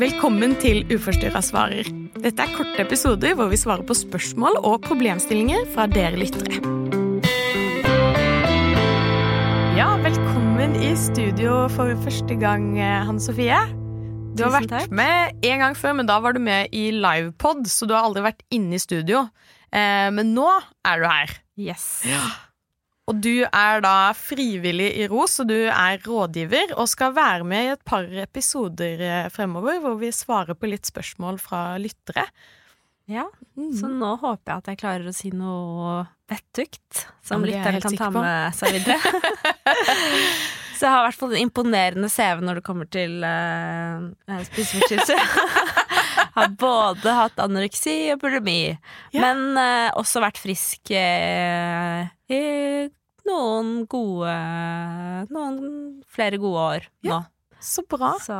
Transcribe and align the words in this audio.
Velkommen 0.00 0.54
til 0.56 0.78
Uforstyrra 0.88 1.42
svarer. 1.44 1.88
Dette 2.24 2.40
er 2.40 2.52
korte 2.54 2.78
episoder 2.80 3.34
hvor 3.36 3.50
vi 3.50 3.58
svarer 3.60 3.84
på 3.84 3.92
spørsmål 3.98 4.56
og 4.62 4.78
problemstillinger 4.86 5.66
fra 5.74 5.84
dere 5.92 6.16
lyttere. 6.16 6.56
Ja, 9.76 9.90
velkommen 10.00 10.78
i 10.80 10.94
studio 10.96 11.66
for 11.74 11.92
første 12.06 12.38
gang, 12.40 12.70
Hanne 12.80 13.20
Sofie. 13.20 13.60
Du 14.38 14.46
har 14.46 14.56
vært 14.56 14.88
med 14.88 15.44
en 15.44 15.64
gang 15.66 15.76
før, 15.76 15.98
men 16.00 16.08
da 16.08 16.16
var 16.24 16.32
du 16.32 16.40
med 16.48 16.72
i 16.72 16.86
livepod, 16.96 17.66
så 17.68 17.84
du 17.84 17.92
har 17.92 18.08
aldri 18.08 18.24
vært 18.30 18.46
inne 18.56 18.78
i 18.78 18.80
studio. 18.80 19.26
Eh, 19.68 20.08
men 20.16 20.32
nå 20.32 20.48
er 20.80 21.04
du 21.04 21.10
her. 21.10 21.36
Yes. 21.60 21.90
Og 23.10 23.18
du 23.24 23.42
er 23.42 23.82
da 23.82 24.12
frivillig 24.14 24.92
i 25.02 25.08
ROS, 25.10 25.40
og 25.42 25.50
du 25.50 25.56
er 25.66 25.98
rådgiver, 26.04 26.76
og 26.78 26.86
skal 26.90 27.14
være 27.16 27.46
med 27.48 27.66
i 27.66 27.72
et 27.74 27.82
par 27.88 28.06
episoder 28.22 29.02
eh, 29.02 29.28
fremover 29.34 29.80
hvor 29.82 29.98
vi 29.98 30.12
svarer 30.14 30.54
på 30.54 30.70
litt 30.70 30.86
spørsmål 30.86 31.40
fra 31.42 31.64
lyttere. 31.82 32.28
Ja, 33.10 33.24
så 33.74 33.88
nå 33.90 34.12
håper 34.20 34.52
jeg 34.52 34.60
at 34.60 34.68
jeg 34.70 34.78
klarer 34.84 35.10
å 35.10 35.14
si 35.16 35.32
noe 35.34 36.04
vettugt 36.30 37.08
som 37.26 37.42
Ja, 37.42 37.58
er 37.58 37.74
lytteren 37.74 37.82
kan 37.82 37.96
ta 37.98 38.10
med 38.14 38.54
seg 38.54 38.76
videre. 38.76 39.00
så 40.78 40.86
jeg 40.86 40.92
har 40.94 41.00
i 41.02 41.08
hvert 41.08 41.18
fall 41.18 41.34
en 41.34 41.42
imponerende 41.42 42.10
CV 42.12 42.44
når 42.46 42.60
det 42.60 42.64
kommer 42.68 42.86
til 42.94 43.18
uh, 43.26 44.06
spiseforstyrrelser. 44.52 45.26
har 46.36 46.54
både 46.60 47.16
hatt 47.18 47.42
anoreksi 47.42 47.96
og 48.14 48.22
bulimi, 48.22 48.60
Ja. 49.10 49.24
men 49.26 49.58
uh, 49.58 49.90
også 49.98 50.22
vært 50.22 50.38
frisk 50.38 50.94
uh, 50.94 52.06
i 52.30 52.40
noen 53.28 53.72
gode 53.90 54.34
Noen 55.30 55.58
flere 56.08 56.40
gode 56.40 56.66
år 56.74 56.88
Ja. 57.06 57.24
Så 57.60 57.84
bra. 57.88 58.14
Så 58.24 58.36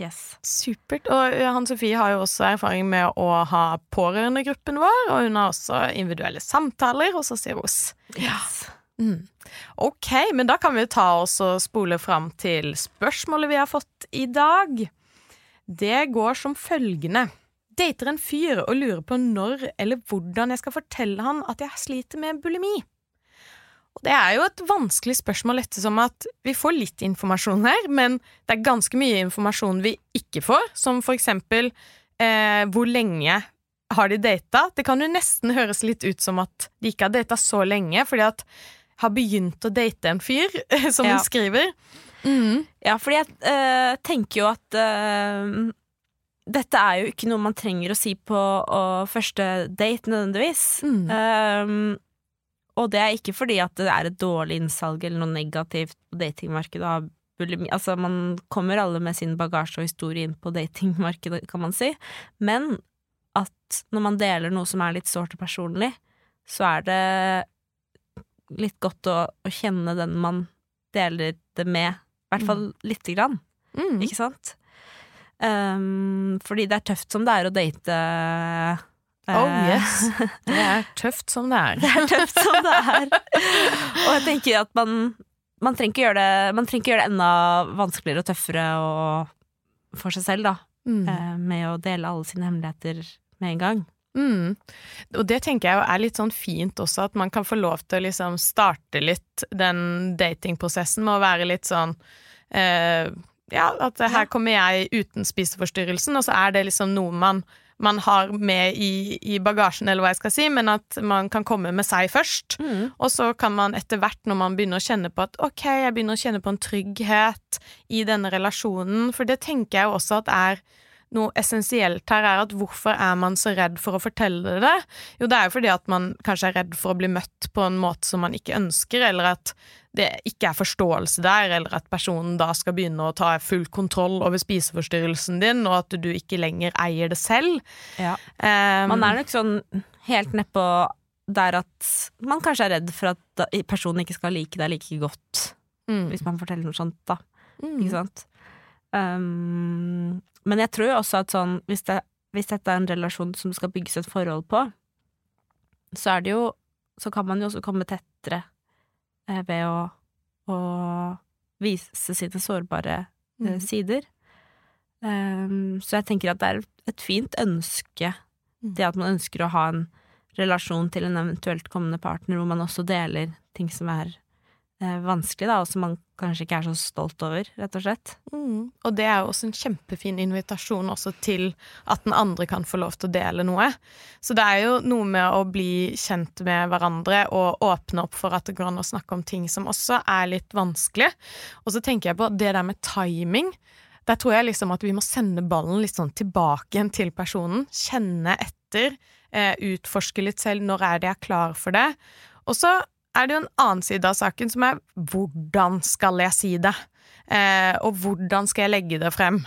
yes. 0.00 0.36
Supert. 0.44 1.08
Og 1.08 1.34
Hanne 1.40 1.70
Sofie 1.70 1.96
har 1.96 2.12
jo 2.12 2.24
også 2.24 2.50
erfaring 2.52 2.88
med 2.90 3.16
å 3.16 3.28
ha 3.48 3.64
pårørendegruppen 3.94 4.80
vår, 4.82 5.02
og 5.08 5.28
hun 5.28 5.38
har 5.40 5.52
også 5.52 5.86
individuelle 5.96 6.42
samtaler 6.44 7.14
hos 7.16 7.32
oss 7.34 7.46
i 7.48 7.54
ROS. 7.56 7.78
yes. 8.18 8.64
Mm. 9.00 9.26
Ok, 9.82 10.10
men 10.34 10.46
da 10.46 10.56
kan 10.60 10.74
vi 10.76 10.84
jo 10.84 10.90
ta 10.94 11.06
oss 11.22 11.40
og 11.42 11.62
spole 11.62 11.98
fram 11.98 12.28
til 12.38 12.74
spørsmålet 12.78 13.50
vi 13.50 13.58
har 13.58 13.70
fått 13.70 14.06
i 14.14 14.26
dag. 14.30 14.84
Det 15.66 16.04
går 16.14 16.38
som 16.38 16.54
følgende. 16.54 17.26
Dater 17.74 18.12
en 18.12 18.20
fyr 18.22 18.60
og 18.62 18.76
lurer 18.78 19.02
på 19.02 19.18
når 19.18 19.70
eller 19.80 19.98
hvordan 20.06 20.54
jeg 20.54 20.62
skal 20.62 20.76
fortelle 20.76 21.24
han 21.26 21.42
at 21.50 21.64
jeg 21.64 21.80
sliter 21.86 22.22
med 22.22 22.42
bulimi. 22.44 22.76
Og 23.94 24.02
det 24.06 24.12
er 24.12 24.34
jo 24.36 24.44
et 24.48 24.62
vanskelig 24.68 25.16
spørsmål 25.20 25.62
ettersom 25.62 25.98
at 26.02 26.26
vi 26.46 26.54
får 26.56 26.74
litt 26.76 27.04
informasjon 27.06 27.64
her, 27.68 27.88
men 27.88 28.18
det 28.44 28.56
er 28.56 28.64
ganske 28.66 28.98
mye 28.98 29.20
informasjon 29.26 29.82
vi 29.84 29.94
ikke 30.18 30.42
får, 30.42 30.70
som 30.74 30.98
for 31.04 31.14
eksempel 31.14 31.70
eh, 32.20 32.64
hvor 32.74 32.90
lenge 32.90 33.36
har 33.94 34.08
de 34.10 34.18
data? 34.18 34.64
Det 34.74 34.82
kan 34.88 34.98
jo 35.04 35.06
nesten 35.12 35.52
høres 35.54 35.84
litt 35.86 36.02
ut 36.02 36.20
som 36.24 36.40
at 36.42 36.68
de 36.82 36.90
ikke 36.90 37.06
har 37.06 37.14
data 37.14 37.36
så 37.38 37.62
lenge, 37.68 38.02
fordi 38.08 38.24
at 38.26 38.42
har 39.04 39.10
begynt 39.14 39.62
å 39.66 39.70
date 39.74 40.10
en 40.10 40.20
fyr, 40.22 40.50
som 40.94 41.06
Ja. 41.06 41.16
hun 41.18 41.24
skriver. 41.26 41.70
Mm. 42.24 42.64
Ja, 42.82 42.94
fordi 42.98 43.18
jeg 43.20 43.30
eh, 43.46 43.94
tenker 44.06 44.40
jo 44.40 44.46
at 44.48 44.78
eh, 44.80 45.54
dette 46.54 46.80
er 46.80 47.02
jo 47.02 47.10
ikke 47.12 47.28
noe 47.30 47.42
man 47.46 47.54
trenger 47.56 47.92
å 47.94 47.96
si 47.98 48.14
på 48.16 48.34
å, 48.36 48.82
første 49.10 49.68
date, 49.70 50.10
nødvendigvis. 50.10 50.64
Mm. 50.86 51.04
Eh, 51.10 51.74
og 52.80 52.90
det 52.90 53.00
er 53.00 53.14
ikke 53.14 53.34
fordi 53.36 53.60
at 53.62 53.74
det 53.78 53.90
er 53.90 54.08
et 54.08 54.16
dårlig 54.18 54.58
innsalg 54.62 55.04
eller 55.06 55.22
noe 55.22 55.30
negativt 55.30 55.96
på 56.10 56.18
datingmarkedet. 56.18 56.90
Altså, 57.70 57.94
man 57.98 58.36
kommer 58.52 58.80
alle 58.82 59.00
med 59.02 59.16
sin 59.18 59.36
bagasje 59.38 59.80
og 59.80 59.86
historie 59.88 60.26
inn 60.26 60.34
på 60.38 60.52
datingmarkedet, 60.54 61.44
kan 61.50 61.62
man 61.62 61.74
si. 61.74 61.92
Men 62.42 62.76
at 63.38 63.84
når 63.94 64.04
man 64.08 64.18
deler 64.18 64.54
noe 64.54 64.66
som 64.70 64.82
er 64.82 64.96
litt 64.96 65.10
sårt 65.10 65.34
og 65.36 65.42
personlig, 65.42 65.92
så 66.46 66.66
er 66.76 66.86
det 66.86 67.02
litt 68.60 68.76
godt 68.82 69.10
å, 69.10 69.16
å 69.26 69.52
kjenne 69.52 69.96
den 69.98 70.18
man 70.20 70.44
deler 70.94 71.38
det 71.58 71.66
med, 71.66 71.94
i 71.94 72.34
hvert 72.34 72.46
fall 72.46 72.66
lite 72.86 73.14
grann. 73.16 73.38
Mm. 73.74 74.02
Ikke 74.04 74.18
sant? 74.18 74.54
Um, 75.42 76.38
fordi 76.46 76.66
det 76.70 76.78
er 76.78 76.88
tøft 76.92 77.10
som 77.10 77.24
det 77.26 77.34
er 77.34 77.48
å 77.48 77.54
date 77.54 77.96
Oh 79.28 79.48
yes. 79.70 80.08
Det 80.48 80.58
er 80.60 80.82
tøft 81.00 81.32
som 81.32 81.48
det 81.48 81.60
er. 81.60 81.78
Det 81.80 81.88
er 81.88 82.08
tøft 82.10 82.40
som 82.44 82.58
det 82.66 82.74
er. 82.76 83.06
Og 84.04 84.10
jeg 84.18 84.24
tenker 84.26 84.58
at 84.60 84.70
man 84.76 85.14
Man 85.64 85.78
trenger 85.78 85.94
ikke 85.94 86.02
gjøre 86.04 86.18
det 86.20 86.54
Man 86.58 86.66
trenger 86.68 86.82
ikke 86.82 86.92
gjøre 86.92 87.06
det 87.06 87.12
enda 87.14 87.30
vanskeligere 87.78 88.20
og 88.24 88.28
tøffere 88.28 88.66
og, 88.84 89.32
for 89.96 90.12
seg 90.12 90.26
selv, 90.26 90.50
da. 90.50 90.54
Mm. 90.84 91.02
eh, 91.08 91.34
Med 91.40 91.66
å 91.70 91.74
dele 91.80 92.10
alle 92.10 92.28
sine 92.28 92.50
hemmeligheter 92.50 93.00
med 93.40 93.54
en 93.54 93.62
gang. 93.62 93.80
Mm. 94.14 94.52
Og 95.18 95.24
det 95.26 95.40
tenker 95.42 95.72
jeg 95.72 95.86
er 95.90 96.02
litt 96.04 96.20
sånn 96.20 96.30
fint 96.34 96.78
også, 96.84 97.08
at 97.08 97.16
man 97.18 97.32
kan 97.34 97.46
få 97.48 97.56
lov 97.58 97.82
til 97.88 97.98
å 97.98 98.04
liksom 98.06 98.36
starte 98.38 99.00
litt 99.02 99.42
den 99.50 100.14
datingprosessen 100.20 101.02
med 101.06 101.16
å 101.16 101.22
være 101.24 101.48
litt 101.48 101.66
sånn 101.66 101.96
eh, 102.54 103.08
Ja, 103.52 103.66
at 103.88 103.98
her 103.98 104.28
kommer 104.30 104.54
jeg 104.54 104.88
uten 104.94 105.26
spiseforstyrrelsen, 105.26 106.14
og 106.20 106.28
så 106.28 106.36
er 106.36 106.54
det 106.54 106.66
liksom 106.68 106.94
noe 106.94 107.10
man 107.24 107.42
man 107.82 107.98
har 107.98 108.30
med 108.38 108.76
i, 108.78 109.18
i 109.34 109.40
bagasjen, 109.42 109.88
eller 109.90 110.04
hva 110.04 110.12
jeg 110.12 110.20
skal 110.20 110.34
si, 110.34 110.46
men 110.52 110.70
at 110.70 110.98
man 111.02 111.28
kan 111.32 111.44
komme 111.46 111.72
med 111.74 111.86
seg 111.86 112.10
først. 112.12 112.58
Og 112.98 113.10
så 113.10 113.32
kan 113.38 113.56
man 113.56 113.74
etter 113.74 113.98
hvert, 114.02 114.20
når 114.30 114.38
man 114.38 114.56
begynner 114.56 114.78
å 114.78 114.84
kjenne 114.84 115.10
på 115.10 115.26
at 115.26 115.36
ok, 115.42 115.66
jeg 115.82 115.96
begynner 115.96 116.14
å 116.14 116.22
kjenne 116.22 116.42
på 116.44 116.54
en 116.54 116.62
trygghet 116.68 117.60
i 117.90 118.04
denne 118.06 118.30
relasjonen, 118.30 119.10
for 119.16 119.26
det 119.28 119.40
tenker 119.44 119.80
jeg 119.80 119.90
jo 119.90 119.98
også 119.98 120.22
at 120.22 120.32
er 120.34 120.64
noe 121.14 121.30
essensielt 121.38 122.10
her, 122.10 122.26
er 122.26 122.42
at 122.42 122.54
hvorfor 122.56 122.94
er 122.94 123.14
man 123.18 123.36
så 123.38 123.52
redd 123.54 123.78
for 123.82 123.96
å 123.96 124.02
fortelle 124.02 124.58
det? 124.62 124.74
Jo, 125.20 125.28
det 125.30 125.38
er 125.38 125.48
jo 125.48 125.54
fordi 125.56 125.70
at 125.74 125.86
man 125.90 126.12
kanskje 126.26 126.50
er 126.50 126.58
redd 126.62 126.74
for 126.78 126.94
å 126.94 126.98
bli 126.98 127.10
møtt 127.12 127.50
på 127.54 127.66
en 127.66 127.78
måte 127.80 128.08
som 128.08 128.24
man 128.24 128.34
ikke 128.34 128.56
ønsker, 128.58 129.04
eller 129.10 129.34
at 129.36 129.54
det 129.94 130.08
ikke 130.26 130.48
er 130.50 130.56
forståelse 130.58 131.22
der, 131.22 131.52
eller 131.60 131.74
at 131.78 131.86
personen 131.92 132.34
da 132.40 132.48
skal 132.56 132.74
begynne 132.74 133.04
å 133.08 133.14
ta 133.14 133.36
full 133.38 133.64
kontroll 133.70 134.16
over 134.26 134.40
spiseforstyrrelsen 134.42 135.38
din, 135.42 135.60
og 135.70 135.76
at 135.84 135.96
du 136.02 136.08
ikke 136.10 136.40
lenger 136.42 136.74
eier 136.82 137.12
det 137.12 137.18
selv. 137.20 137.60
Ja. 138.00 138.16
Um, 138.42 138.90
Man 138.96 139.06
er 139.06 139.20
nok 139.20 139.30
sånn 139.30 139.52
helt 140.08 140.34
nedpå 140.34 140.64
der 141.30 141.60
at 141.62 141.90
man 142.26 142.42
kanskje 142.44 142.66
er 142.66 142.74
redd 142.76 142.90
for 142.92 143.14
at 143.14 143.44
personen 143.70 144.02
ikke 144.02 144.18
skal 144.18 144.34
like 144.36 144.58
deg 144.60 144.74
like 144.74 144.98
godt 145.00 145.54
mm, 145.88 146.10
hvis 146.10 146.24
man 146.26 146.36
forteller 146.42 146.66
noe 146.66 146.76
sånt, 146.76 146.98
da. 147.08 147.16
mm, 147.62 147.78
Ikke 147.78 147.94
sant? 147.94 148.26
Um, 148.92 150.20
men 150.44 150.60
jeg 150.60 150.70
tror 150.74 150.90
jo 150.90 150.98
også 150.98 151.22
at 151.22 151.32
sånn 151.34 151.54
hvis, 151.70 151.82
det, 151.88 152.00
hvis 152.36 152.50
dette 152.50 152.70
er 152.70 152.82
en 152.82 152.90
relasjon 152.90 153.32
som 153.38 153.54
skal 153.56 153.72
bygges 153.72 154.02
et 154.02 154.10
forhold 154.10 154.44
på, 154.52 154.66
så 155.96 156.16
er 156.18 156.26
det 156.26 156.34
jo 156.34 156.44
Så 157.00 157.10
kan 157.10 157.26
man 157.26 157.40
jo 157.42 157.48
også 157.48 157.58
komme 157.64 157.82
tettere 157.88 158.44
ved 159.26 159.64
å, 159.66 159.78
å 160.52 160.58
vise 161.64 162.14
sine 162.14 162.40
sårbare 162.42 162.96
eh, 163.04 163.46
mm, 163.46 163.60
sider. 163.64 164.04
Um, 165.04 165.80
så 165.84 165.98
jeg 165.98 166.08
tenker 166.08 166.32
at 166.32 166.40
det 166.40 166.50
er 166.50 166.62
et 166.92 167.00
fint 167.04 167.34
ønske, 167.40 168.14
Mm. 168.64 168.74
det 168.74 168.84
at 168.88 168.96
man 168.96 169.14
ønsker 169.14 169.44
å 169.44 169.52
ha 169.52 169.68
en 169.68 169.82
relasjon 170.38 170.88
til 170.90 171.04
en 171.04 171.18
eventuelt 171.20 171.68
kommende 171.68 171.98
partner, 172.00 172.38
hvor 172.38 172.48
man 172.48 172.62
også 172.64 172.84
deler 172.86 173.34
ting 173.54 173.68
som 173.70 173.90
er 173.92 174.08
eh, 174.08 174.20
vanskelig, 175.04 175.48
da, 175.50 175.60
og 175.62 175.68
som 175.70 175.84
man 175.84 175.94
kanskje 176.20 176.44
ikke 176.46 176.58
er 176.60 176.66
så 176.68 176.74
stolt 176.78 177.22
over, 177.26 177.48
rett 177.58 177.76
og 177.78 177.84
slett. 177.84 178.14
Mm. 178.32 178.70
Og 178.86 178.96
det 178.96 179.06
er 179.08 179.22
jo 179.22 179.30
også 179.32 179.48
en 179.48 179.56
kjempefin 179.58 180.20
invitasjon 180.22 180.92
også 180.92 181.14
til 181.24 181.48
at 181.90 182.04
den 182.06 182.14
andre 182.16 182.46
kan 182.50 182.66
få 182.68 182.78
lov 182.82 182.94
til 182.96 183.10
å 183.10 183.14
dele 183.16 183.46
noe. 183.46 183.66
Så 184.22 184.36
det 184.38 184.44
er 184.44 184.60
jo 184.62 184.76
noe 184.86 185.08
med 185.10 185.26
å 185.26 185.42
bli 185.50 185.94
kjent 185.98 186.44
med 186.46 186.70
hverandre 186.70 187.24
og 187.34 187.64
åpne 187.66 188.06
opp 188.06 188.18
for 188.18 188.36
at 188.36 188.46
det 188.46 188.56
går 188.58 188.70
an 188.70 188.82
å 188.82 188.86
snakke 188.86 189.18
om 189.18 189.24
ting 189.26 189.48
som 189.50 189.66
også 189.70 190.02
er 190.02 190.30
litt 190.36 190.54
vanskelig. 190.54 191.10
Og 191.64 191.74
så 191.74 191.82
tenker 191.84 192.12
jeg 192.12 192.20
på 192.20 192.30
det 192.34 192.54
der 192.54 192.66
med 192.66 192.80
timing. 192.84 193.50
Der 194.04 194.20
tror 194.20 194.36
jeg 194.36 194.50
liksom 194.50 194.74
at 194.74 194.84
vi 194.84 194.94
må 194.94 195.02
sende 195.04 195.44
ballen 195.48 195.80
litt 195.82 195.96
sånn 195.96 196.12
tilbake 196.14 196.76
igjen 196.76 196.92
til 196.94 197.12
personen. 197.16 197.66
Kjenne 197.72 198.36
etter. 198.38 198.98
Eh, 199.34 199.54
utforske 199.74 200.22
litt 200.22 200.42
selv. 200.42 200.62
Når 200.62 200.84
er 200.86 201.00
det 201.00 201.08
jeg 201.08 201.16
er 201.18 201.26
klar 201.26 201.54
for 201.58 201.74
det? 201.74 201.88
Og 202.44 202.54
så 202.54 202.76
er 203.14 203.26
det 203.26 203.36
jo 203.36 203.42
en 203.42 203.52
annen 203.62 203.84
side 203.86 204.08
av 204.08 204.16
saken 204.18 204.50
som 204.52 204.66
er 204.66 204.80
hvordan 205.10 205.80
skal 205.86 206.22
jeg 206.24 206.36
si 206.36 206.54
det? 206.62 206.74
Eh, 207.30 207.74
og 207.86 208.00
hvordan 208.02 208.48
skal 208.50 208.66
jeg 208.66 208.74
legge 208.74 209.00
det 209.02 209.12
frem? 209.14 209.40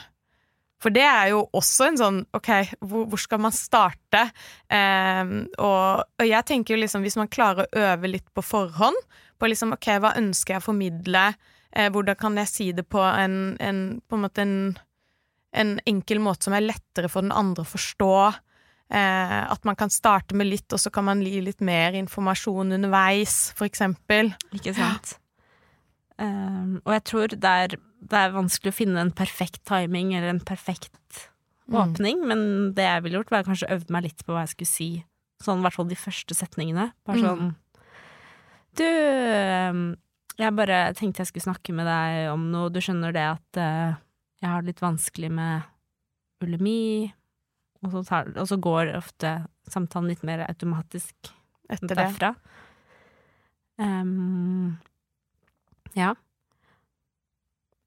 For 0.81 0.93
det 0.93 1.05
er 1.05 1.31
jo 1.31 1.41
også 1.57 1.87
en 1.87 1.97
sånn 1.97 2.17
Ok, 2.37 2.49
hvor, 2.85 3.07
hvor 3.09 3.21
skal 3.21 3.41
man 3.41 3.55
starte? 3.55 4.27
Eh, 4.69 5.33
og, 5.57 6.03
og 6.05 6.25
jeg 6.25 6.47
tenker 6.49 6.75
jo 6.75 6.81
liksom, 6.83 7.05
hvis 7.05 7.17
man 7.19 7.31
klarer 7.33 7.65
å 7.65 7.85
øve 7.91 8.11
litt 8.11 8.27
på 8.33 8.45
forhånd, 8.45 8.97
på 9.37 9.49
liksom 9.49 9.73
ok, 9.77 9.91
hva 10.01 10.15
ønsker 10.19 10.55
jeg 10.55 10.63
å 10.63 10.67
formidle? 10.67 11.29
Eh, 11.73 11.89
hvordan 11.93 12.17
kan 12.19 12.37
jeg 12.41 12.51
si 12.51 12.71
det 12.77 12.87
på 12.89 13.01
en, 13.01 13.55
en 13.61 13.81
på 14.05 14.17
en 14.17 14.25
måte 14.25 14.45
en, 14.45 14.57
en 15.53 15.77
enkel 15.89 16.21
måte 16.23 16.47
som 16.47 16.55
er 16.57 16.65
lettere 16.65 17.09
for 17.11 17.25
den 17.25 17.35
andre 17.35 17.65
å 17.65 17.71
forstå? 17.73 18.13
Eh, 18.89 19.51
at 19.51 19.65
man 19.67 19.75
kan 19.75 19.89
starte 19.91 20.33
med 20.35 20.47
litt, 20.47 20.71
og 20.71 20.79
så 20.79 20.89
kan 20.93 21.03
man 21.03 21.21
gi 21.21 21.41
litt 21.43 21.59
mer 21.59 21.91
informasjon 21.99 22.71
underveis, 22.77 23.51
for 23.57 23.67
eksempel. 23.67 24.33
Ikke 24.55 24.73
sant? 24.77 25.17
Um, 26.17 26.79
og 26.85 26.93
jeg 26.95 27.03
tror 27.03 27.27
der 27.35 27.75
det 28.07 28.13
er 28.17 28.31
vanskelig 28.33 28.71
å 28.71 28.77
finne 28.77 29.01
en 29.01 29.11
perfekt 29.11 29.63
timing 29.67 30.13
eller 30.15 30.29
en 30.29 30.39
perfekt 30.39 31.27
Mm. 31.67 31.75
åpning, 31.81 32.21
men 32.25 32.73
det 32.73 32.85
jeg 32.85 33.03
ville 33.03 33.17
gjort, 33.19 33.29
var 33.33 33.43
kanskje 33.43 33.67
øvd 33.75 33.89
meg 33.91 34.03
litt 34.03 34.21
på 34.23 34.31
hva 34.31 34.45
jeg 34.45 34.53
skulle 34.55 34.71
si. 34.71 34.89
Sånn 35.43 35.59
i 35.59 35.65
hvert 35.65 35.73
fall 35.75 35.89
de 35.89 35.95
første 35.99 36.33
setningene. 36.33 36.93
Bare 37.05 37.17
Mm. 37.17 37.25
sånn 37.27 37.55
Du, 38.77 38.83
jeg 40.37 40.55
bare 40.55 40.93
tenkte 40.93 41.17
jeg 41.25 41.27
skulle 41.31 41.47
snakke 41.53 41.73
med 41.73 41.85
deg 41.89 42.31
om 42.31 42.51
noe. 42.53 42.69
Du 42.69 42.79
skjønner 42.79 43.11
det 43.11 43.25
at 43.25 43.57
uh, 43.59 43.97
jeg 44.41 44.49
har 44.49 44.61
det 44.61 44.67
litt 44.75 44.83
vanskelig 44.83 45.31
med 45.33 45.63
bulimi, 46.39 47.11
og 47.87 47.95
så, 47.95 48.03
tar, 48.07 48.31
og 48.35 48.47
så 48.49 48.59
går 48.61 48.93
ofte 48.97 49.33
samtalen 49.71 50.11
litt 50.11 50.23
mer 50.27 50.45
automatisk 50.47 51.31
Etter 51.71 51.91
det. 51.91 51.97
derfra. 51.99 52.33
Ehm, 53.81 54.77
ja. 55.97 56.13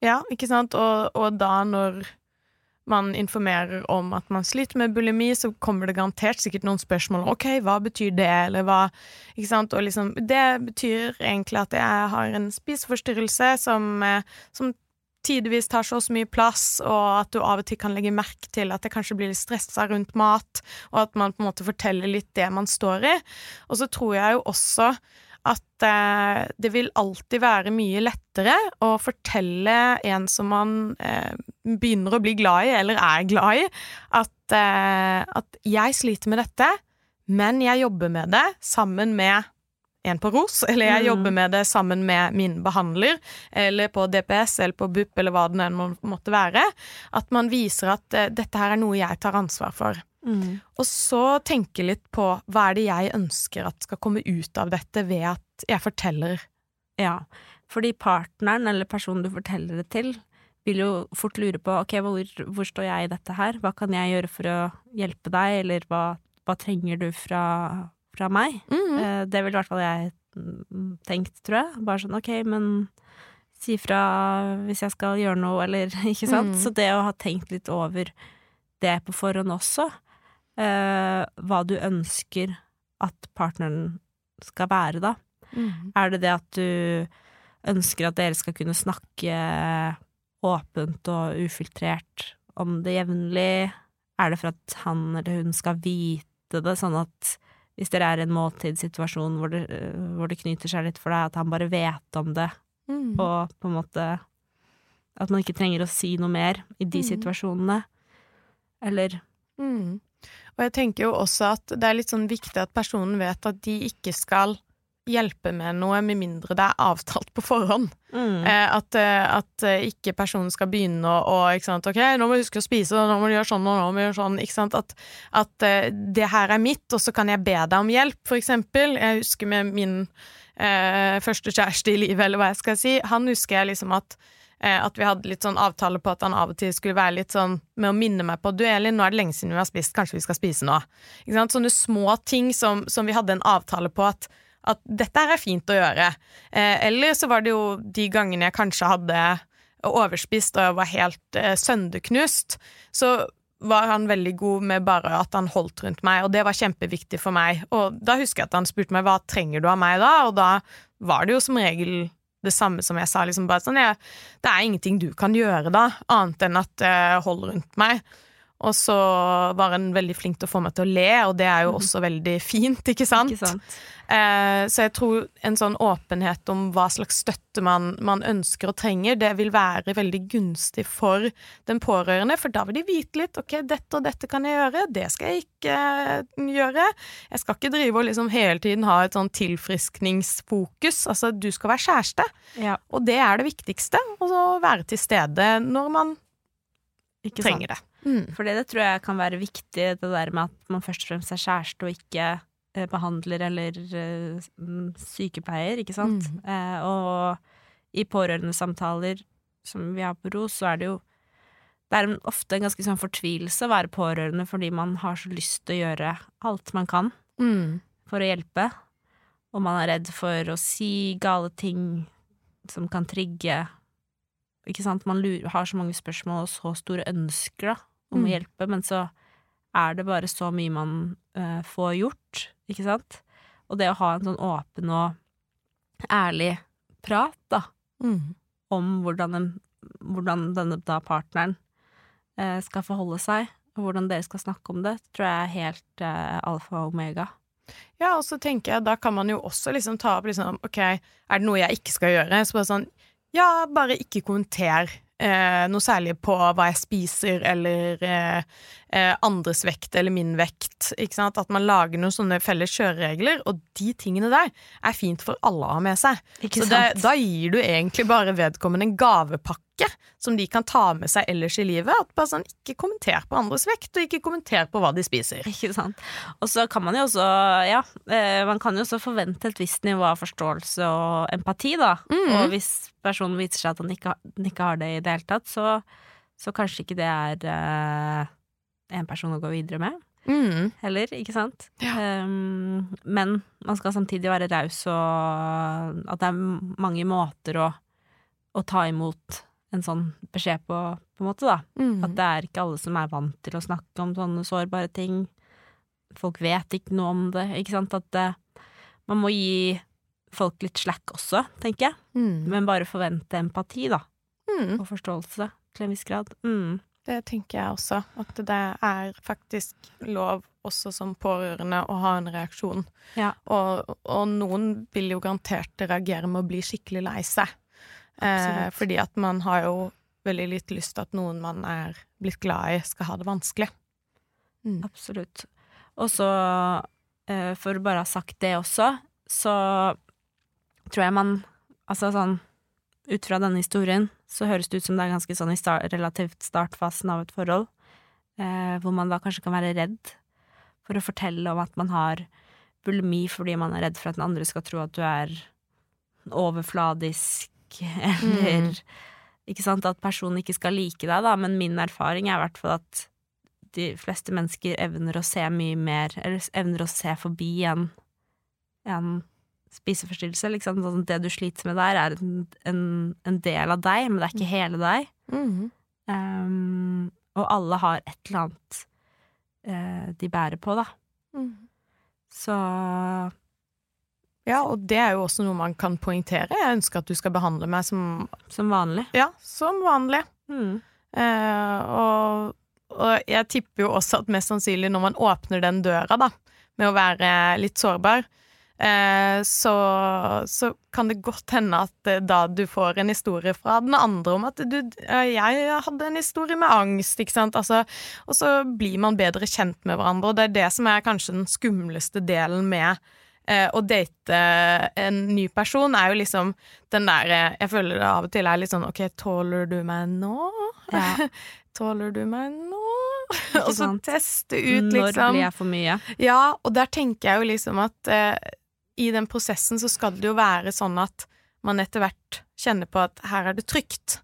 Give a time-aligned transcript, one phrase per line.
[0.01, 0.75] Ja, ikke sant?
[0.77, 2.03] Og, og da når
[2.91, 7.29] man informerer om at man sliter med bulimi, så kommer det garantert sikkert noen spørsmål.
[7.31, 8.81] OK, hva betyr det, eller hva
[9.37, 9.75] Ikke sant?
[9.77, 14.75] Og liksom Det betyr egentlig at jeg har en spiseforstyrrelse som, eh, som
[15.27, 18.51] tidvis tar så så mye plass, og at du av og til kan legge merke
[18.55, 20.63] til at det kanskje blir litt stressa rundt mat,
[20.93, 23.17] og at man på en måte forteller litt det man står i.
[23.69, 24.95] Og så tror jeg jo også
[25.49, 31.33] at eh, det vil alltid være mye lettere å fortelle en som man eh,
[31.65, 33.65] begynner å bli glad i, eller er glad i,
[34.21, 36.69] at, eh, at jeg sliter med dette,
[37.31, 39.49] men jeg jobber med det sammen med
[40.05, 41.07] en på ROS, eller jeg Mm.
[41.07, 43.19] jobber med det sammen med min behandler,
[43.53, 46.63] eller på DPS, eller på BUP, eller hva det enn må- måtte være.
[47.13, 49.95] At man viser at uh, dette her er noe jeg tar ansvar for.
[50.27, 50.61] Mm.
[50.79, 54.71] Og så tenke litt på hva er det jeg ønsker at skal komme ut av
[54.71, 56.41] dette ved at jeg forteller.
[56.99, 57.21] Ja,
[57.71, 60.15] fordi partneren eller personen du forteller det til,
[60.67, 63.93] vil jo fort lure på ok, hvor, hvor står jeg i dette her, hva kan
[63.97, 66.03] jeg gjøre for å hjelpe deg, eller hva,
[66.47, 67.91] hva trenger du fra,
[68.21, 68.61] fra meg?
[68.71, 71.85] Eh, Det ville i hvert fall jeg mm, tenkt, tror jeg.
[71.89, 72.69] Bare sånn ok, men
[73.61, 74.01] si fra
[74.65, 76.55] hvis jeg skal gjøre noe, eller ikke sant?
[76.55, 76.61] Mm.
[76.63, 78.13] Så det å ha tenkt litt over
[78.81, 79.89] det på forhånd også,
[80.61, 82.55] eh, hva du ønsker
[83.05, 83.99] at partneren
[84.45, 85.15] skal være, da.
[85.53, 85.91] Mm.
[85.99, 87.07] Er det det at du
[87.69, 89.35] ønsker at dere skal kunne snakke
[90.47, 92.31] åpent og ufiltrert
[92.61, 93.73] om det jevnlig?
[94.21, 97.35] Er det for at han eller hun skal vite det, sånn at
[97.81, 99.63] hvis dere er i en måltidssituasjon hvor det,
[100.19, 102.51] hvor det knyter seg litt for deg, at han bare vet om det,
[102.91, 103.15] Mm.
[103.23, 104.05] og på en måte
[105.21, 107.07] At man ikke trenger å si noe mer i de mm.
[107.07, 107.85] situasjonene?
[108.83, 109.21] Eller
[109.61, 110.01] Mm.
[110.57, 113.61] Og jeg tenker jo også at det er litt sånn viktig at personen vet at
[113.63, 114.57] de ikke skal
[115.09, 117.91] hjelpe med noe med mindre det er avtalt på forhånd.
[118.13, 118.45] mm.
[118.45, 122.37] Eh, at, eh, at eh, ikke personen skal begynne å, og, sant, Ok, nå må
[122.37, 124.19] du huske å spise, nå må du gjøre sånn, og nå må du gjøre
[124.53, 124.75] sånn.
[124.77, 124.95] At,
[125.43, 128.41] at eh, det her er mitt, og så kan jeg be deg om hjelp, for
[128.41, 128.99] eksempel.
[128.99, 129.97] Jeg husker med min
[130.57, 132.99] eh, første kjæreste i livet, eller hva jeg skal si.
[133.11, 134.21] Han husker jeg liksom at
[134.61, 137.33] at vi hadde litt sånn avtale på at han av og til skulle være litt
[137.33, 139.65] sånn med å minne meg på Du Elin, nå er det lenge siden vi har
[139.65, 140.75] spist, kanskje vi skal spise nå.
[141.49, 144.29] Sånne små ting som, som vi hadde en avtale på at
[144.69, 146.11] at dette her er fint å gjøre.
[146.53, 149.21] Eh, eller så var det jo de gangene jeg kanskje hadde
[149.87, 152.59] overspist og jeg var helt eh, sønderknust,
[152.93, 153.15] så
[153.61, 157.21] var han veldig god med bare at han holdt rundt meg, og det var kjempeviktig
[157.21, 157.61] for meg.
[157.77, 160.37] Og da husker jeg at han spurte meg hva trenger du av meg da, og
[160.39, 160.49] da
[161.05, 162.09] var det jo som regel
[162.45, 163.93] det samme som jeg sa, liksom bare sånn ja,
[164.41, 168.01] Det er ingenting du kan gjøre da, annet enn at eh, hold rundt meg.
[168.61, 168.97] Og så
[169.57, 171.79] var han veldig flink til å få meg til å le, og det er jo
[171.79, 173.33] også veldig fint, ikke sant?
[173.33, 173.79] Ikke sant?
[174.11, 178.77] Eh, så jeg tror en sånn åpenhet om hva slags støtte man, man ønsker og
[178.81, 181.29] trenger, det vil være veldig gunstig for
[181.71, 184.87] den pårørende, for da vil de vite litt ok, dette og dette kan jeg gjøre,
[184.93, 186.89] det skal jeg ikke eh, gjøre.
[187.31, 191.05] Jeg skal ikke drive og liksom hele tiden ha et sånn tilfriskningsfokus.
[191.11, 192.27] Altså, du skal være kjæreste,
[192.61, 194.01] Ja, og det er det viktigste.
[194.19, 196.13] Og så være til stede når man
[197.39, 197.79] trenger det.
[198.05, 198.31] Mm.
[198.37, 201.33] For det tror jeg kan være viktig, det der med at man først og fremst
[201.35, 202.29] er kjæreste og ikke
[202.75, 206.25] eh, behandler eller eh, mm, sykepleier, ikke sant?
[206.33, 206.41] Mm.
[206.49, 207.39] Eh, og
[207.93, 209.21] i pårørendesamtaler
[209.67, 210.99] som vi har på ROS, så er det jo
[211.91, 215.65] det er ofte en ganske sånn fortvilelse å være pårørende fordi man har så lyst
[215.67, 216.13] til å gjøre
[216.47, 217.81] alt man kan Mm.
[218.07, 218.67] for å hjelpe,
[219.53, 222.07] og man er redd for å si gale ting
[222.69, 223.67] som kan trigge
[224.69, 225.07] Ikke sant?
[225.09, 227.77] Man lurer, har så mange spørsmål og så store ønsker da,
[228.13, 228.27] om Mm.
[228.27, 229.11] å hjelpe, men så
[229.75, 233.21] er det bare så mye man uh, får gjort, ikke sant?
[233.71, 235.15] Og det å ha en sånn åpen og
[236.11, 236.59] ærlig
[237.03, 237.63] prat, da,
[238.03, 238.35] Mm.
[238.71, 239.61] om hvordan, den,
[240.03, 241.57] hvordan denne da partneren
[242.41, 246.01] uh, skal forholde seg, og hvordan dere skal snakke om det, tror jeg er helt
[246.03, 247.29] uh, alfa og omega.
[248.01, 250.79] Ja, og så tenker jeg, da kan man jo også liksom ta opp liksom, ok,
[250.81, 252.41] er det noe jeg ikke skal gjøre?
[252.49, 252.87] Så bare sånn,
[253.37, 254.91] ja, bare ikke kommenter
[255.21, 258.61] eh, noe særlig på hva jeg spiser, eller eh,
[258.93, 260.93] eh, andres vekt eller min vekt.
[261.21, 265.67] At man lager noen sånne felles kjøreregler, og de tingene der er fint for alle
[265.67, 266.21] å ha med seg.
[266.41, 269.89] Ikke Så det, da gir du egentlig bare vedkommende en gavepakke
[270.21, 271.95] som de kan ta med seg ellers i livet.
[271.95, 275.47] At bare sånn, Ikke kommenter på andres vekt, og ikke kommenter på hva de spiser.
[275.49, 276.01] Ikke sant.
[276.41, 277.29] Og så kan man jo også,
[277.71, 277.81] ja,
[278.11, 281.95] eh, man kan jo også forvente et visst nivå av forståelse og empati, da.
[282.13, 282.35] Mm.
[282.37, 285.29] Og hvis personen viser seg at han ikke, den ikke har det i det hele
[285.31, 285.81] tatt, så,
[286.41, 288.37] så kanskje ikke det er eh,
[288.91, 289.99] en person å gå videre med.
[290.29, 290.71] Mm.
[290.83, 291.71] Heller, ikke sant?
[291.83, 291.95] Ja.
[292.25, 296.41] Um, men man skal samtidig være raus, og at det er
[296.83, 297.71] mange måter å,
[298.53, 299.43] å ta imot
[299.75, 301.61] en sånn beskjed på, på en måte, da.
[301.79, 302.01] Mm.
[302.07, 305.25] At det er ikke alle som er vant til å snakke om sånne sårbare ting.
[306.19, 307.95] Folk vet ikke noe om det, ikke sant.
[307.95, 308.67] At eh,
[309.11, 309.79] man må gi
[310.35, 311.99] folk litt slack også, tenker jeg.
[312.19, 312.51] Mm.
[312.51, 314.03] Men bare forvente empati, da.
[314.51, 314.81] Mm.
[314.81, 316.33] Og forståelse til en viss grad.
[316.47, 316.81] Mm.
[317.11, 318.03] Det tenker jeg også.
[318.23, 322.85] At det er faktisk lov også som pårørende å ha en reaksjon.
[323.19, 323.33] Ja.
[323.51, 327.51] Og, og noen vil jo garantert reagere med å bli skikkelig lei seg.
[328.23, 329.75] Eh, fordi at man har jo
[330.29, 333.71] veldig litt lyst til at noen man er blitt glad i, skal ha det vanskelig.
[334.69, 334.83] Mm.
[334.87, 335.47] Absolutt.
[335.99, 336.29] Og så,
[337.27, 338.93] eh, for å bare ha sagt det også,
[339.27, 339.55] så
[340.91, 341.41] tror jeg man
[341.91, 342.37] Altså sånn
[343.11, 345.91] ut fra denne historien, så høres det ut som det er ganske sånn i start,
[345.93, 347.67] relativt startfasen av et forhold,
[348.39, 350.15] eh, hvor man da kanskje kan være redd
[350.87, 352.25] for å fortelle om at man har
[352.87, 355.33] bulimi fordi man er redd for at den andre skal tro at du er
[356.31, 357.51] overfladisk,
[358.11, 358.83] eller
[359.51, 362.59] Ikke sant, at personen ikke skal like deg, da, men min erfaring er i hvert
[362.61, 363.07] fall at
[363.75, 367.89] de fleste mennesker evner å se mye mer, eller evner å se forbi en,
[368.87, 369.09] en
[369.75, 370.51] spiseforstyrrelse.
[370.57, 370.83] Liksom.
[370.85, 372.85] Sånn, det du sliter med der, er en, en,
[373.29, 375.11] en del av deg, men det er ikke hele deg.
[375.33, 375.71] Mm.
[376.11, 378.81] Um, og alle har et eller annet
[379.69, 380.89] uh, de bærer på, da.
[381.37, 381.53] Mm.
[382.35, 382.57] Så
[384.49, 386.51] Ja, og det er jo også noe man kan poengtere.
[386.57, 389.05] Jeg ønsker at du skal behandle meg som som vanlig.
[389.15, 390.23] Ja, som vanlig.
[390.51, 390.81] Mm.
[391.11, 392.55] Eh, og,
[392.95, 396.31] og jeg tipper jo også at mest sannsynlig når man åpner den døra, da,
[396.79, 397.31] med å være
[397.63, 398.27] litt sårbar,
[398.81, 399.75] eh, så,
[400.47, 404.35] så kan det godt hende at eh, da du får en historie fra den andre
[404.39, 407.85] om at du Jeg hadde en historie med angst, ikke sant, altså,
[408.27, 411.37] og så blir man bedre kjent med hverandre, og det er det som er kanskje
[411.37, 412.97] den skumleste delen med
[413.47, 414.43] eh, å date
[414.97, 416.55] en ny person, er jo liksom
[416.91, 420.09] den der Jeg føler det av og til er litt sånn OK, tåler du meg
[420.21, 420.51] nå?
[420.91, 421.29] Ja.
[421.77, 422.81] Tåler du meg nå?
[423.63, 424.97] Og så teste ut, liksom.
[424.97, 425.37] Når liksom.
[425.37, 425.99] blir jeg for mye?
[426.19, 428.35] Ja, og der tenker jeg jo liksom at eh,
[429.01, 431.27] i den prosessen så skal det jo være sånn at
[431.67, 434.21] man etter hvert kjenner på at her er det trygt.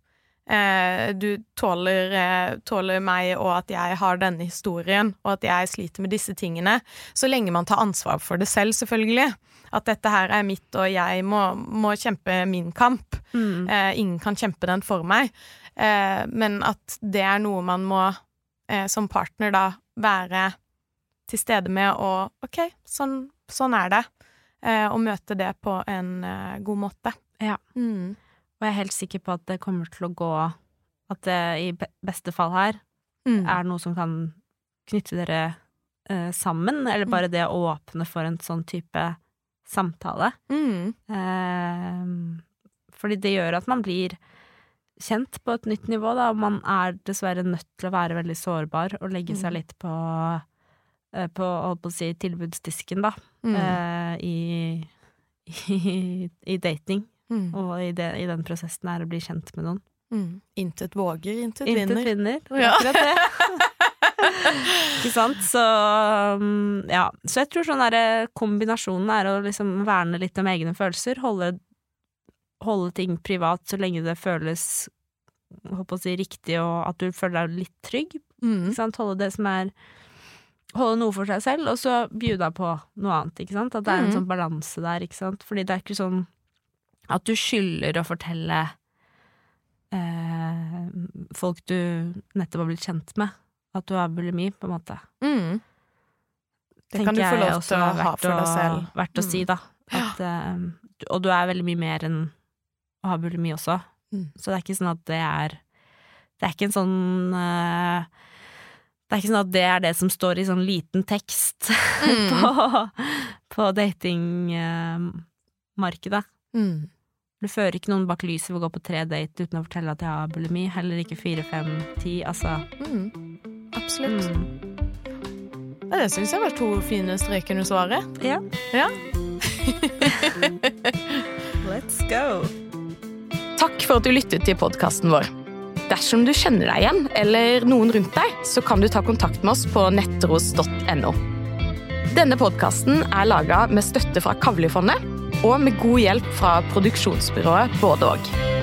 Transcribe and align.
Eh, 0.46 1.10
du 1.16 1.42
tåler, 1.58 2.12
eh, 2.12 2.58
tåler 2.64 3.00
meg 3.02 3.32
og 3.34 3.50
at 3.56 3.72
jeg 3.72 3.96
har 3.98 4.20
denne 4.20 4.46
historien, 4.46 5.14
og 5.24 5.36
at 5.36 5.46
jeg 5.48 5.72
sliter 5.72 6.04
med 6.04 6.12
disse 6.14 6.36
tingene. 6.38 6.78
Så 7.14 7.28
lenge 7.28 7.54
man 7.54 7.66
tar 7.66 7.82
ansvar 7.82 8.20
for 8.22 8.38
det 8.38 8.48
selv, 8.48 8.76
selvfølgelig. 8.76 9.32
At 9.74 9.88
dette 9.88 10.10
her 10.12 10.30
er 10.30 10.44
mitt, 10.46 10.68
og 10.78 10.86
jeg 10.92 11.24
må, 11.26 11.40
må 11.56 11.96
kjempe 11.98 12.44
min 12.48 12.70
kamp. 12.72 13.18
Mm. 13.34 13.66
Eh, 13.68 13.92
ingen 13.98 14.20
kan 14.22 14.38
kjempe 14.38 14.68
den 14.70 14.84
for 14.86 15.02
meg. 15.02 15.32
Eh, 15.74 16.22
men 16.30 16.62
at 16.64 16.98
det 17.02 17.24
er 17.26 17.42
noe 17.42 17.64
man 17.66 17.84
må 17.84 18.04
eh, 18.70 18.86
som 18.92 19.10
partner 19.10 19.52
da 19.52 19.66
være 20.00 20.52
til 21.26 21.40
stede 21.42 21.72
med 21.72 21.90
og 21.98 22.46
OK, 22.46 22.62
sånn, 22.86 23.24
sånn 23.50 23.74
er 23.74 23.90
det. 23.92 24.04
Eh, 24.62 24.86
og 24.88 25.00
møte 25.04 25.36
det 25.36 25.50
på 25.62 25.82
en 25.86 26.24
eh, 26.24 26.58
god 26.64 26.78
måte. 26.78 27.12
Ja. 27.42 27.56
Mm. 27.76 28.14
Og 28.16 28.64
jeg 28.64 28.70
er 28.72 28.78
helt 28.80 28.92
sikker 28.96 29.18
på 29.20 29.34
at 29.36 29.44
det 29.46 29.60
kommer 29.60 29.84
til 29.92 30.06
å 30.08 30.14
gå 30.16 30.30
At 31.12 31.20
det 31.22 31.40
i 31.62 31.72
beste 32.04 32.32
fall 32.34 32.50
her 32.56 32.80
Mm. 33.26 33.42
er 33.48 33.64
noe 33.64 33.78
som 33.82 33.92
kan 33.94 34.32
knytte 34.88 35.16
dere 35.18 35.56
eh, 36.08 36.30
sammen, 36.30 36.86
eller 36.86 37.06
bare 37.10 37.26
det 37.28 37.42
å 37.46 37.72
åpne 37.74 38.06
for 38.06 38.22
en 38.22 38.38
sånn 38.38 38.62
type 38.64 39.02
samtale. 39.66 40.28
Mm. 40.48 40.94
Eh, 41.10 42.42
fordi 42.94 43.16
det 43.20 43.32
gjør 43.34 43.56
at 43.58 43.66
man 43.66 43.82
blir 43.82 44.14
kjent 45.02 45.40
på 45.44 45.52
et 45.58 45.66
nytt 45.66 45.88
nivå, 45.90 46.14
da, 46.14 46.30
og 46.30 46.36
man 46.38 46.60
er 46.64 46.94
dessverre 47.04 47.42
nødt 47.44 47.66
til 47.76 47.90
å 47.90 47.94
være 47.96 48.14
veldig 48.22 48.36
sårbar 48.38 48.94
og 49.02 49.10
legge 49.10 49.34
seg 49.36 49.50
Mm. 49.50 49.54
litt 49.58 49.74
på 49.78 49.90
på, 51.32 51.44
holdt 51.44 51.82
på 51.84 51.90
å 51.92 51.94
si, 51.94 52.12
tilbudsdisken, 52.14 53.02
da, 53.06 53.12
Mm. 53.46 53.54
eh, 53.54 54.14
i, 54.26 54.88
i, 55.70 56.30
i 56.46 56.56
dating. 56.58 57.04
Mm. 57.30 57.50
Og 57.54 57.74
i, 57.82 57.92
det, 57.94 58.12
i 58.20 58.26
den 58.26 58.42
prosessen 58.46 58.88
er 58.90 59.02
å 59.04 59.08
bli 59.10 59.20
kjent 59.22 59.52
med 59.56 59.64
noen. 59.68 59.80
Mm. 60.14 60.40
Intet 60.62 60.94
våger, 60.94 61.40
intet, 61.42 61.66
Intet 61.66 61.90
vinner. 61.90 62.04
vinner. 62.04 62.40
er 62.50 62.60
Ja. 62.64 62.72
Akkurat 62.76 62.94
det. 62.94 63.14
Ikke 65.00 65.10
sant? 65.14 65.38
Så 65.44 65.62
um, 66.40 66.82
ja. 66.90 67.08
Så 67.26 67.42
jeg 67.42 67.50
tror 67.52 67.66
sånn 67.66 67.82
derre 67.82 68.28
kombinasjonen 68.38 69.10
er 69.12 69.28
å 69.30 69.36
liksom 69.44 69.72
verne 69.86 70.20
litt 70.22 70.38
om 70.42 70.46
egne 70.50 70.74
følelser, 70.78 71.20
holde, 71.22 71.52
holde 72.64 72.92
ting 72.96 73.16
privat 73.26 73.62
så 73.68 73.78
lenge 73.80 74.02
det 74.06 74.16
føles 74.18 74.86
på 75.66 75.94
å 75.94 76.00
si, 76.00 76.14
riktig, 76.18 76.56
og 76.62 76.88
at 76.88 76.98
du 77.02 77.10
føler 77.14 77.46
deg 77.46 77.60
litt 77.64 77.74
trygg. 77.86 78.16
Mm. 78.42 78.68
Ikke 78.68 78.78
sant? 78.78 78.98
Holde 79.02 79.18
det 79.24 79.32
som 79.36 79.46
er 79.50 79.70
Holde 80.74 80.98
noe 80.98 81.12
for 81.12 81.24
seg 81.24 81.40
selv, 81.42 81.68
og 81.68 81.78
så 81.78 82.08
bjuda 82.10 82.50
på 82.52 82.80
noe 82.96 83.12
annet. 83.22 83.38
Ikke 83.44 83.52
sant? 83.54 83.74
At 83.74 83.84
det 83.84 83.92
er 83.94 83.98
en 83.98 84.10
Mhm. 84.10 84.14
sånn 84.16 84.26
balanse 84.26 84.82
der. 84.82 85.00
Ikke 85.06 85.14
sant? 85.14 85.42
Fordi 85.44 85.64
det 85.64 85.70
er 85.70 85.80
ikke 85.80 85.96
sånn 85.96 86.26
at 87.08 87.24
du 87.24 87.32
skylder 87.32 87.92
å 87.94 88.04
fortelle 88.04 88.70
eh, 89.92 90.88
folk 91.34 91.60
du 91.66 92.12
nettopp 92.34 92.60
har 92.64 92.66
blitt 92.70 92.84
kjent 92.86 93.12
med, 93.20 93.30
at 93.74 93.86
du 93.86 93.94
har 93.94 94.08
bulimi, 94.12 94.50
på 94.50 94.66
en 94.68 94.74
måte. 94.74 94.98
Mm. 95.22 95.60
Det 96.90 96.98
Tenker 97.00 97.04
kan 97.04 97.14
du 97.14 97.22
få 97.22 97.40
lov 97.40 97.62
til 97.66 97.76
å 97.78 97.92
ha 98.02 98.16
for 98.16 98.28
deg 98.30 98.46
selv. 98.50 98.92
Verdt 98.94 99.14
å 99.20 99.22
Mm. 99.24 99.30
si, 99.30 99.44
da. 99.44 99.58
At, 99.92 100.20
eh, 100.20 100.58
og 101.10 101.22
du 101.22 101.28
er 101.30 101.46
veldig 101.46 101.64
mye 101.64 101.78
mer 101.78 101.98
enn 102.00 102.30
å 103.04 103.08
ha 103.08 103.16
bulimi 103.16 103.52
også. 103.54 103.80
Mm. 104.12 104.32
Så 104.36 104.44
det 104.50 104.54
er 104.54 104.62
ikke 104.62 104.78
sånn 104.78 104.90
at 104.90 105.04
det 105.04 105.20
er 105.20 105.58
Det 106.38 106.50
er 106.50 106.52
ikke 106.52 106.66
en 106.66 106.72
sånn 106.72 107.34
eh, 107.34 108.04
Det 109.06 109.14
er 109.14 109.20
ikke 109.22 109.30
sånn 109.30 109.44
at 109.46 109.52
det 109.54 109.62
er 109.62 109.80
det 109.84 109.92
som 109.96 110.08
står 110.10 110.38
i 110.42 110.46
sånn 110.48 110.64
liten 110.66 111.02
tekst 111.06 111.68
Mm. 112.06 112.28
på, 112.30 112.50
på 113.54 113.62
datingmarkedet. 113.74 116.24
Mm. 116.54 116.88
Du 117.42 117.48
fører 117.52 117.74
ikke 117.78 117.90
noen 117.92 118.06
bak 118.08 118.22
lyset 118.26 118.50
ved 118.50 118.58
å 118.60 118.64
gå 118.66 118.70
på 118.76 118.82
tre 118.88 119.00
date 119.08 119.38
uten 119.46 119.58
å 119.60 119.64
fortelle 119.64 119.90
at 119.94 120.02
jeg 120.04 120.10
har 120.10 120.28
bulimi. 120.32 120.64
Heller 120.72 120.96
ikke 121.02 121.18
fire, 121.20 121.42
fem, 121.50 121.68
ti. 122.02 122.14
Altså, 122.24 122.50
Mm. 122.82 123.06
absolutt. 123.76 124.26
Mm. 124.30 124.44
Ja, 125.90 125.96
Det 126.02 126.10
syns 126.12 126.32
jeg 126.32 126.40
var 126.42 126.50
to 126.58 126.68
fine 126.82 127.18
strek 127.18 127.50
under 127.50 127.64
svaret. 127.64 128.04
Ja. 128.24 128.38
Ja. 128.74 128.88
Let's 131.70 131.98
go. 132.10 132.24
Takk 133.58 133.82
for 133.86 133.94
at 133.98 134.02
du 134.04 134.10
lyttet 134.12 134.44
til 134.44 134.56
podkasten 134.58 135.10
vår. 135.14 135.24
Dersom 135.86 136.24
du 136.26 136.32
kjenner 136.34 136.66
deg 136.66 136.82
igjen, 136.82 137.04
eller 137.14 137.66
noen 137.68 137.92
rundt 137.94 138.16
deg, 138.16 138.34
så 138.48 138.62
kan 138.64 138.82
du 138.82 138.88
ta 138.90 139.04
kontakt 139.06 139.44
med 139.44 139.54
oss 139.54 139.66
på 139.70 139.86
nettros.no. 139.94 141.14
Denne 142.16 142.38
podkasten 142.40 143.04
er 143.06 143.28
laga 143.28 143.66
med 143.70 143.84
støtte 143.86 144.22
fra 144.24 144.34
Kavlifondet 144.42 145.42
og 145.44 145.60
med 145.62 145.78
god 145.82 146.02
hjelp 146.02 146.28
fra 146.40 146.58
produksjonsbyrået 146.72 147.80
Både 147.82 148.14
og. 148.16 148.55